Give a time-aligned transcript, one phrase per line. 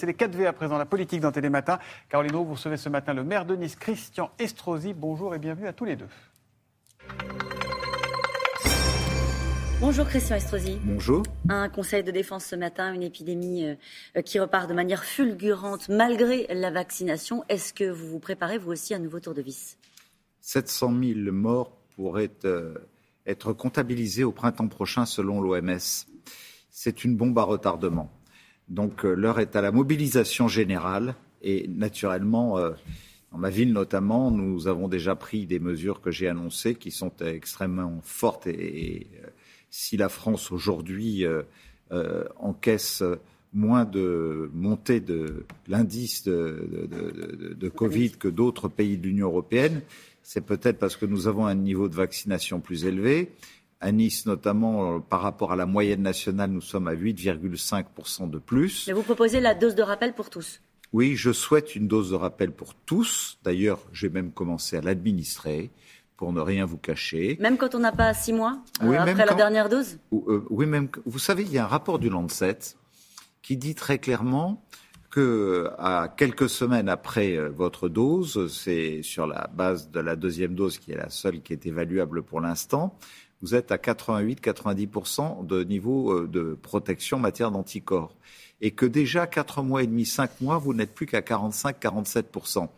[0.00, 1.78] c'est les 4V à présent, la politique dans Télématin.
[2.08, 4.94] Caroline Roux, vous recevez ce matin le maire de Nice, Christian Estrosi.
[4.94, 6.08] Bonjour et bienvenue à tous les deux.
[9.78, 10.78] Bonjour Christian Estrosi.
[10.84, 11.22] Bonjour.
[11.50, 16.46] Un conseil de défense ce matin, une épidémie euh, qui repart de manière fulgurante malgré
[16.48, 17.44] la vaccination.
[17.50, 19.76] Est-ce que vous vous préparez vous aussi à un nouveau tour de vis?
[20.40, 22.74] 700 000 morts pourraient euh,
[23.26, 25.78] être comptabilisés au printemps prochain selon l'OMS.
[26.70, 28.10] C'est une bombe à retardement.
[28.70, 32.58] Donc euh, l'heure est à la mobilisation générale et naturellement,
[33.32, 37.12] dans ma ville notamment, nous avons déjà pris des mesures que j'ai annoncées qui sont
[37.20, 39.06] extrêmement fortes et
[39.70, 41.42] si la France aujourd'hui euh,
[41.92, 43.02] euh, encaisse
[43.52, 49.80] moins de montée de l'indice de, Covid que d'autres pays de l'Union européenne,
[50.22, 53.32] c'est peut-être parce que nous avons un niveau de vaccination plus élevé.
[53.80, 58.38] À Nice, notamment, euh, par rapport à la moyenne nationale, nous sommes à 8,5% de
[58.38, 58.86] plus.
[58.86, 60.60] Mais vous proposez la dose de rappel pour tous
[60.92, 63.38] Oui, je souhaite une dose de rappel pour tous.
[63.42, 65.70] D'ailleurs, j'ai même commencé à l'administrer
[66.18, 67.38] pour ne rien vous cacher.
[67.40, 69.98] Même quand on n'a pas six mois euh, après la dernière dose?
[70.12, 70.88] Euh, Oui, même.
[71.06, 72.58] Vous savez, il y a un rapport du Lancet
[73.40, 74.62] qui dit très clairement
[75.10, 80.54] que à quelques semaines après euh, votre dose, c'est sur la base de la deuxième
[80.54, 82.96] dose qui est la seule qui est évaluable pour l'instant,
[83.42, 88.14] vous êtes à 88-90% de niveau de protection en matière d'anticorps.
[88.60, 92.68] Et que déjà, quatre mois et demi, cinq mois, vous n'êtes plus qu'à 45-47%.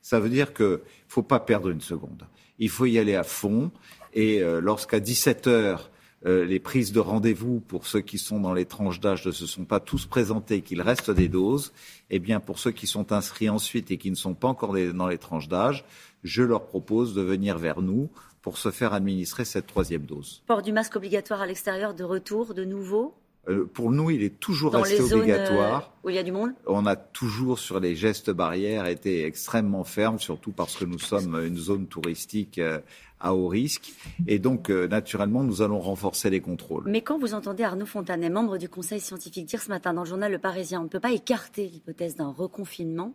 [0.00, 2.24] Ça veut dire qu'il ne faut pas perdre une seconde
[2.62, 3.70] il faut y aller à fond.
[4.14, 5.90] Et euh, lorsqu'à 17 heures,
[6.24, 9.46] euh, les prises de rendez-vous pour ceux qui sont dans les tranches d'âge ne se
[9.46, 11.72] sont pas tous présentés, qu'il reste des doses,
[12.10, 15.08] eh bien pour ceux qui sont inscrits ensuite et qui ne sont pas encore dans
[15.08, 15.84] les tranches d'âge,
[16.22, 18.08] je leur propose de venir vers nous
[18.40, 20.42] pour se faire administrer cette troisième dose.
[20.46, 23.14] Port du masque obligatoire à l'extérieur de retour de nouveau?
[23.48, 25.92] Euh, pour nous, il est toujours resté obligatoire.
[26.04, 26.52] où il y a du monde?
[26.66, 31.34] On a toujours, sur les gestes barrières, été extrêmement ferme, surtout parce que nous sommes
[31.44, 32.78] une zone touristique euh,
[33.18, 33.92] à haut risque.
[34.28, 36.84] Et donc, euh, naturellement, nous allons renforcer les contrôles.
[36.86, 40.08] Mais quand vous entendez Arnaud Fontanet, membre du Conseil scientifique, dire ce matin dans le
[40.08, 43.14] journal Le Parisien, on ne peut pas écarter l'hypothèse d'un reconfinement,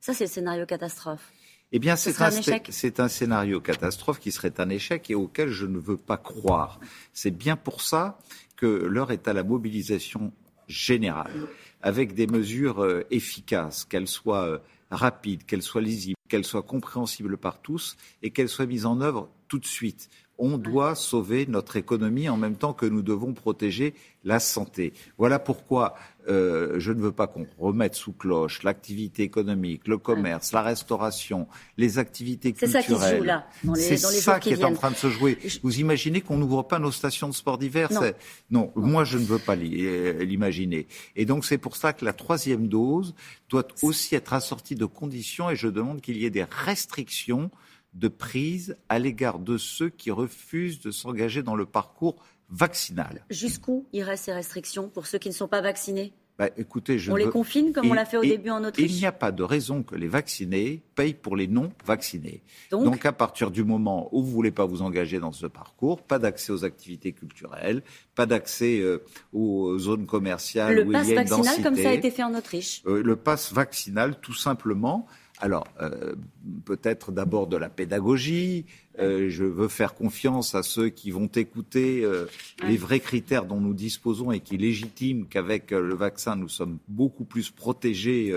[0.00, 1.32] ça c'est le scénario catastrophe.
[1.70, 5.66] Eh bien, c'est un, un, un, scénario catastrophe qui serait un échec et auquel je
[5.66, 6.80] ne veux pas croire.
[7.12, 8.18] C'est bien pour ça
[8.56, 10.32] que l'heure est à la mobilisation
[10.66, 11.46] générale,
[11.82, 14.58] avec des mesures euh, efficaces, qu'elles soient euh,
[14.90, 19.30] rapides, qu'elles soient lisibles, qu'elles soient compréhensibles par tous et qu'elles soient mises en œuvre
[19.48, 20.08] tout de suite
[20.38, 23.94] on doit sauver notre économie en même temps que nous devons protéger
[24.24, 24.92] la santé.
[25.16, 25.94] Voilà pourquoi
[26.28, 31.48] euh, je ne veux pas qu'on remette sous cloche l'activité économique, le commerce, la restauration,
[31.76, 32.84] les activités culturelles.
[32.84, 35.38] C'est ça qui se joue là, C'est ça qui, est en train de se jouer.
[35.62, 38.12] Vous imaginez qu'on n'ouvre pas nos stations de sport d'hiver non.
[38.50, 40.86] non, moi je ne veux pas euh, l'imaginer.
[41.16, 43.14] Et donc c'est pour ça que la troisième dose
[43.48, 47.50] doit aussi être assortie de conditions et je demande qu'il y ait des restrictions
[47.94, 52.16] de prise à l'égard de ceux qui refusent de s'engager dans le parcours
[52.50, 53.24] vaccinal.
[53.30, 56.12] Jusqu'où iraient ces restrictions pour ceux qui ne sont pas vaccinés?
[56.38, 58.92] Bah, écoutez, je on les confine comme on l'a fait au début en Autriche?
[58.92, 62.44] Il n'y a pas de raison que les vaccinés payent pour les non vaccinés.
[62.70, 66.00] Donc, à partir du moment où vous ne voulez pas vous engager dans ce parcours,
[66.00, 67.82] pas d'accès aux activités culturelles,
[68.14, 71.62] pas d'accès euh, aux zones commerciales le où pass il y a une vaccinal densité,
[71.64, 72.82] comme ça a été fait en Autriche.
[72.86, 75.08] Euh, le pass vaccinal, tout simplement.
[75.40, 76.16] Alors, euh,
[76.64, 78.66] peut-être d'abord de la pédagogie.
[78.98, 82.26] Euh, je veux faire confiance à ceux qui vont écouter euh,
[82.66, 87.24] les vrais critères dont nous disposons et qui légitiment qu'avec le vaccin, nous sommes beaucoup
[87.24, 88.34] plus protégés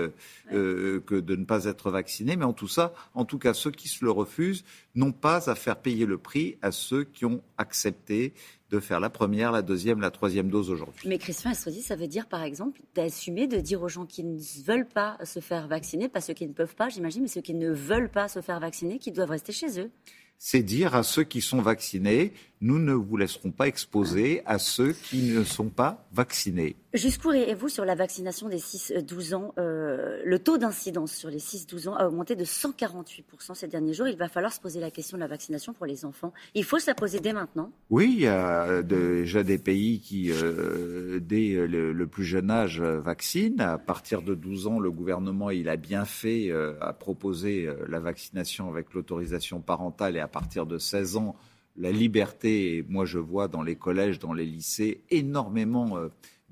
[0.50, 2.36] que de ne pas être vaccinés.
[2.36, 4.64] Mais en tout ça, en tout cas, ceux qui se le refusent
[4.94, 8.32] n'ont pas à faire payer le prix à ceux qui ont accepté
[8.72, 11.06] de faire la première, la deuxième, la troisième dose aujourd'hui.
[11.06, 14.38] Mais Christian Estrosi, ça veut dire par exemple d'assumer, de dire aux gens qui ne
[14.64, 17.54] veulent pas se faire vacciner, pas ceux qui ne peuvent pas, j'imagine, mais ceux qui
[17.54, 19.90] ne veulent pas se faire vacciner, qui doivent rester chez eux.
[20.38, 24.92] C'est dire à ceux qui sont vaccinés, nous ne vous laisserons pas exposer à ceux
[24.92, 26.76] qui ne sont pas vaccinés.
[26.94, 31.38] Jusqu'où et vous sur la vaccination des 6-12 ans euh, Le taux d'incidence sur les
[31.38, 34.08] 6-12 ans a augmenté de 148% ces derniers jours.
[34.08, 36.32] Il va falloir se poser la question de la vaccination pour les enfants.
[36.54, 40.30] Il faut se la poser dès maintenant Oui, il y a déjà des pays qui,
[40.30, 43.60] euh, dès le, plus jeune âge, vaccinent.
[43.60, 48.00] À partir de 12 ans, le gouvernement, il a bien fait euh, à proposer la
[48.00, 51.36] vaccination avec l'autorisation parentale et à partir de 16 ans,
[51.76, 52.84] la liberté.
[52.88, 55.96] moi, je vois dans les collèges, dans les lycées, énormément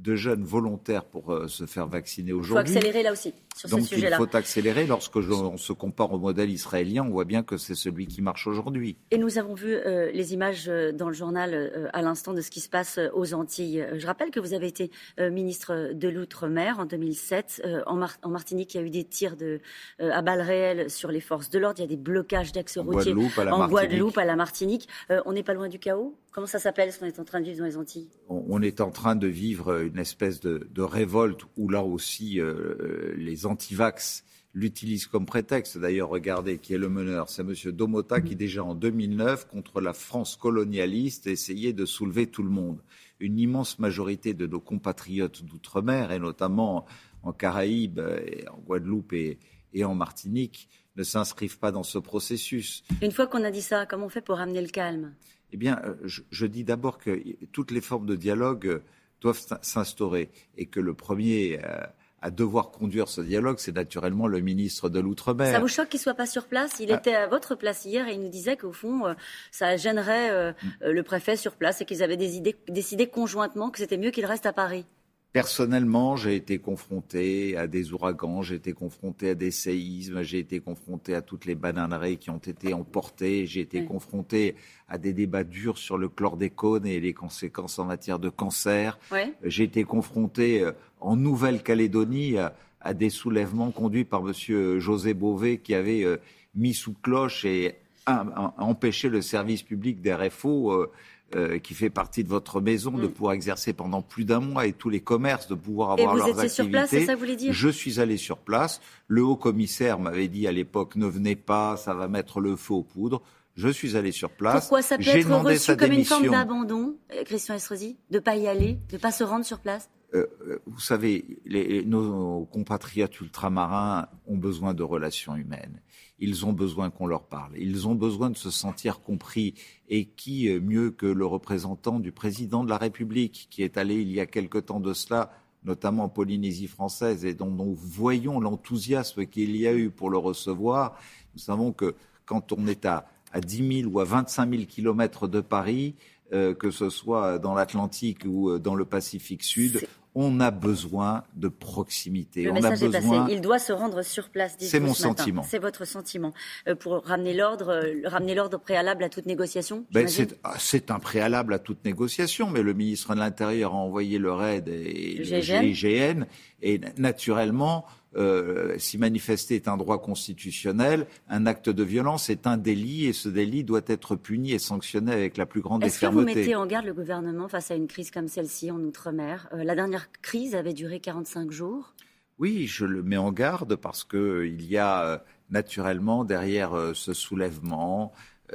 [0.00, 2.72] de jeunes volontaires pour euh, se faire vacciner aujourd'hui.
[2.72, 4.16] Il faut accélérer là aussi, sur Donc, ce sujet-là.
[4.18, 4.86] il faut accélérer.
[4.86, 8.46] Lorsque on se compare au modèle israélien, on voit bien que c'est celui qui marche
[8.46, 8.96] aujourd'hui.
[9.10, 12.50] Et nous avons vu euh, les images euh, dans le journal à l'instant de ce
[12.50, 13.86] qui se passe aux Antilles.
[13.94, 17.62] Je rappelle que vous avez été ministre de l'Outre-mer en 2007.
[17.86, 19.60] En, en, Martinique, il y a eu des tirs de,
[19.98, 21.78] à balles réelles sur les forces de l'ordre.
[21.78, 24.88] Il y a des blocages d'accès routiers en Guadeloupe, à la Martinique.
[25.26, 26.16] on n'est pas loin du chaos?
[26.32, 28.08] Comment ça s'appelle ce qu'on est en train de vivre dans les Antilles?
[28.28, 33.46] On, est en train de vivre une espèce de, révolte où là aussi euh, les
[33.46, 35.78] antivax l'utilisent comme prétexte.
[35.78, 37.28] D'ailleurs, regardez qui est le meneur.
[37.28, 37.54] C'est M.
[37.72, 42.82] Domota qui, déjà en 2009, contre la France colonialiste, essayait de soulever tout le monde.
[43.20, 46.86] Une immense majorité de nos compatriotes d'outre-mer, et notamment
[47.22, 48.00] en Caraïbes,
[48.50, 49.38] en Guadeloupe et,
[49.72, 52.82] et en Martinique, ne s'inscrivent pas dans ce processus.
[53.02, 55.14] Une fois qu'on a dit ça, comment on fait pour ramener le calme?
[55.52, 57.22] Eh bien, euh, je, dis d'abord que
[57.52, 58.82] toutes les formes de dialogue
[59.20, 61.80] doivent s'instaurer et que le premier euh,
[62.22, 65.52] à devoir conduire ce dialogue, c'est naturellement le ministre de l'Outre-mer.
[65.52, 66.78] Ça vous choque qu'il ne soit pas sur place?
[66.78, 66.96] Il ah.
[66.96, 69.14] était à votre place hier et il nous disait qu'au fond,
[69.50, 70.54] ça gênerait mm.
[70.90, 74.52] le préfet sur place et qu'ils avaient décidé conjointement que c'était mieux qu'il reste à
[74.52, 74.84] Paris.
[75.32, 80.58] Personnellement, j'ai été confronté à des ouragans, j'ai été confronté à des séismes, j'ai été
[80.58, 84.56] confronté à toutes les bananeries qui ont été emportées, j'ai été confronté
[84.88, 88.98] à des débats durs sur le chlordécone et les conséquences en matière de cancer.
[89.44, 94.78] J'ai été confronté euh, en Nouvelle-Calédonie à, des soulèvements conduits par M.
[94.80, 96.16] José Bové qui avait euh,
[96.56, 100.90] mis sous cloche et empêché le service public des RFO euh,
[101.62, 103.10] qui fait partie de votre maison, de mm.
[103.10, 106.26] pouvoir exercer pendant plus d'un mois et tous les commerces de pouvoir avoir et vous
[106.36, 108.80] leurs Sur place, ça vous dire Je suis allé sur place.
[109.06, 112.74] Le haut commissaire m'avait dit à l'époque ne venez pas, ça va mettre le feu
[112.74, 113.22] aux poudres.
[113.56, 114.62] Je suis allé sur place.
[114.62, 118.36] Pourquoi ça peut être reçu comme une forme d'abandon, euh, Christian Estrosi, de ne pas
[118.36, 119.90] y aller, de ne pas se rendre sur place?
[120.14, 120.26] Euh,
[120.66, 121.24] vous savez,
[121.86, 125.80] nos compatriotes ultramarins ont besoin de relations humaines
[126.20, 127.52] ils ont besoin qu'on leur parle.
[127.56, 129.54] Ils ont besoin de se sentir compris.
[129.88, 133.96] Et qui euh, mieux que le représentant du président de la République, qui est allé
[133.96, 135.32] il y a quelque temps de cela,
[135.64, 140.18] notamment en Polynésie française, et dont nous voyons l'enthousiasme qu'il y a eu pour le
[140.18, 140.98] recevoir.
[141.34, 145.26] Nous savons que quand on est à, à 10 000 ou à 25 000 kilomètres
[145.26, 145.96] de Paris,
[146.32, 149.84] euh, que ce soit dans l'Atlantique ou euh, dans le Pacifique Sud,
[150.14, 152.42] on a besoin de proximité.
[152.42, 153.00] Le on message a besoin...
[153.00, 153.32] est passé.
[153.34, 154.56] Il doit se rendre sur place.
[154.58, 155.42] C'est mon sentiment.
[155.42, 156.32] C'est votre sentiment
[156.66, 159.84] euh, pour ramener l'ordre, euh, ramener l'ordre préalable à toute négociation.
[159.92, 160.08] Ben
[160.42, 164.32] ah, c'est un préalable à toute négociation, mais le ministre de l'Intérieur a envoyé le
[164.32, 166.24] RAID et le GIGN,
[166.62, 167.86] et naturellement
[168.16, 173.12] euh, si manifester est un droit constitutionnel, un acte de violence est un délit et
[173.12, 176.56] ce délit doit être puni et sanctionné avec la plus grande Est-ce que vous mettez
[176.56, 179.48] en garde le gouvernement face à une crise comme celle-ci en Outre-mer?
[179.52, 181.94] Euh, La dernière crise avait duré 45 jours.
[182.38, 185.18] Oui, je le mets en garde parce qu'il y a euh,
[185.50, 188.12] naturellement derrière ce soulèvement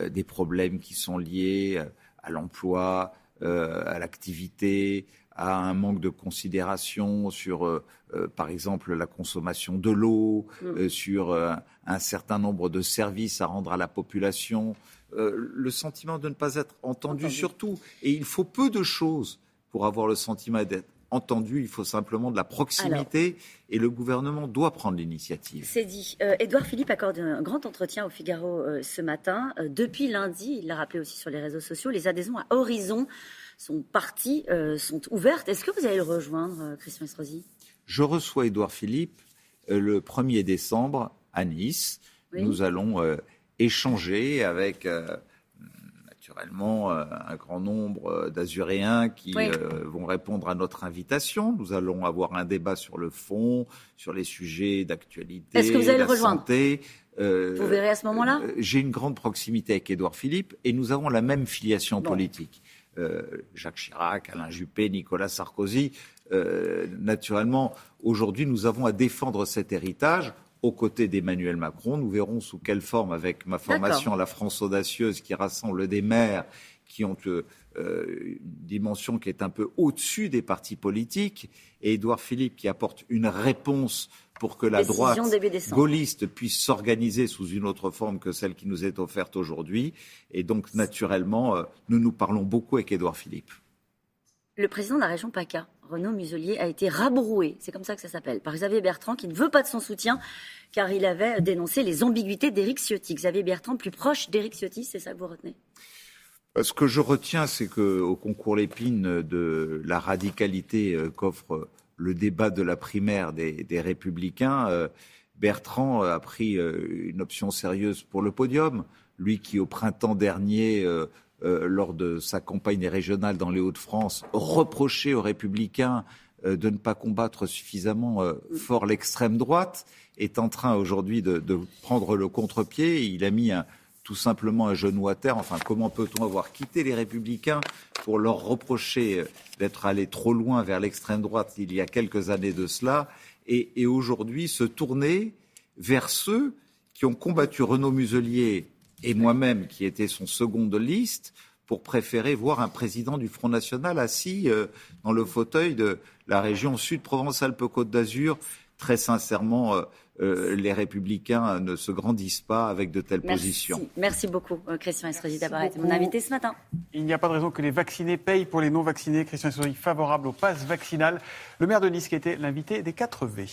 [0.10, 1.82] des problèmes qui sont liés
[2.22, 5.06] à l'emploi, à l'activité,
[5.36, 7.84] à un manque de considération sur, euh,
[8.14, 10.66] euh, par exemple, la consommation de l'eau, mm.
[10.66, 14.76] euh, sur un certain nombre de services à rendre à la population,
[15.18, 17.80] le sentiment de ne pas être entendu, surtout.
[18.02, 19.40] Et il faut peu de choses
[19.70, 23.38] pour avoir le sentiment d'être entendu, il faut simplement de la proximité
[23.70, 25.66] et le gouvernement doit prendre l'initiative.
[25.66, 26.18] C'est dit.
[26.40, 29.54] Édouard Philippe accorde un grand entretien au Figaro ce matin.
[29.70, 33.08] depuis lundi, il l'a rappelé aussi sur les réseaux sociaux, les adhésions à Horizon
[33.58, 35.48] sont parties, euh, sont ouvertes.
[35.50, 37.46] Est-ce que vous allez le rejoindre, euh, Christian Estrosi?
[37.86, 39.22] Je reçois Édouard Philippe
[39.70, 42.02] euh, le 1er décembre à Nice.
[42.34, 42.98] Nous allons
[43.60, 44.86] échanger avec
[46.10, 49.34] naturellement un grand nombre d'azuréens qui
[49.86, 51.56] vont répondre à notre invitation.
[51.58, 55.60] Nous allons avoir un débat sur le fond, sur les sujets d'actualité.
[55.60, 56.42] Est-ce que vous allez le rejoindre?
[56.42, 56.82] santé.
[57.18, 58.42] vous verrez à ce moment-là?
[58.58, 62.62] J'ai une grande proximité avec Édouard Philippe et nous avons la même filiation politique.
[62.98, 65.92] Euh, Jacques Chirac, Alain Juppé, Nicolas Sarkozy.
[66.32, 71.98] Euh, naturellement, aujourd'hui, nous avons à défendre cet héritage aux côtés d'Emmanuel Macron.
[71.98, 76.46] Nous verrons sous quelle forme, avec ma formation la France audacieuse qui rassemble des maires
[76.88, 77.44] qui ont euh,
[77.76, 81.50] une dimension qui est un peu au-dessus des partis politiques,
[81.82, 84.10] et Édouard Philippe qui apporte une réponse
[84.40, 85.20] pour que la droite
[85.70, 89.94] gaulliste puisse s'organiser sous une autre forme que celle qui nous est offerte aujourd'hui.
[90.32, 93.52] Et donc, naturellement, euh, nous nous parlons beaucoup avec Édouard Philippe.
[94.58, 98.02] Le président de la région PACA, Renaud Muselier, a été rabroué, c'est comme ça que
[98.02, 100.20] ça s'appelle, par Xavier Bertrand, qui ne veut pas de son soutien,
[100.72, 103.16] car il avait dénoncé les ambiguïtés d'Éric Ciotti.
[103.16, 105.56] Xavier Bertrand, plus proche d'Éric Ciotti, c'est ça que vous retenez?
[106.62, 112.62] Ce que je retiens, c'est qu'au concours Lépine de la radicalité qu'offre le débat de
[112.62, 114.90] la primaire des, Républicains,
[115.38, 118.84] Bertrand a pris une option sérieuse pour le podium.
[119.18, 120.86] Lui qui, au printemps dernier,
[121.42, 126.04] lors de sa campagne régionale dans les Hauts-de-France, reprochait aux Républicains
[126.46, 129.86] euh, de ne pas combattre suffisamment euh, fort l'extrême droite,
[130.18, 131.42] est en train aujourd'hui de,
[131.82, 133.04] prendre le contre-pied.
[133.04, 133.52] Il a mis
[134.06, 135.38] tout simplement un genou à terre.
[135.38, 137.60] Enfin, comment peut-on avoir quitté les républicains
[138.04, 139.26] pour leur reprocher euh,
[139.60, 143.10] d'être allés trop loin vers l'extrême droite il y a quelques années de cela,
[143.48, 145.34] et, aujourd'hui se tourner
[145.78, 146.56] vers ceux
[146.94, 148.68] qui ont combattu Renaud Muselier
[149.04, 151.34] et moi-même, qui était son second de liste,
[151.66, 154.68] pour préférer voir un président du Front National assis euh,
[155.04, 155.98] dans le fauteuil de
[156.28, 158.38] la région Sud-Provence-Alpes-Côte d'Azur.
[158.78, 159.82] Très sincèrement, euh,
[160.22, 163.88] euh, les républicains ne se grandissent pas avec de telles positions.
[163.98, 166.56] Merci beaucoup, Christian Estrosi, d'avoir été mon invité ce matin.
[166.94, 169.26] Il n'y a pas de raison que les vaccinés payent pour les non-vaccinés.
[169.26, 171.22] Christian Estrosi, favorable au pass vaccinal.
[171.60, 173.46] Le maire de Nice qui était l'invité des 4 V.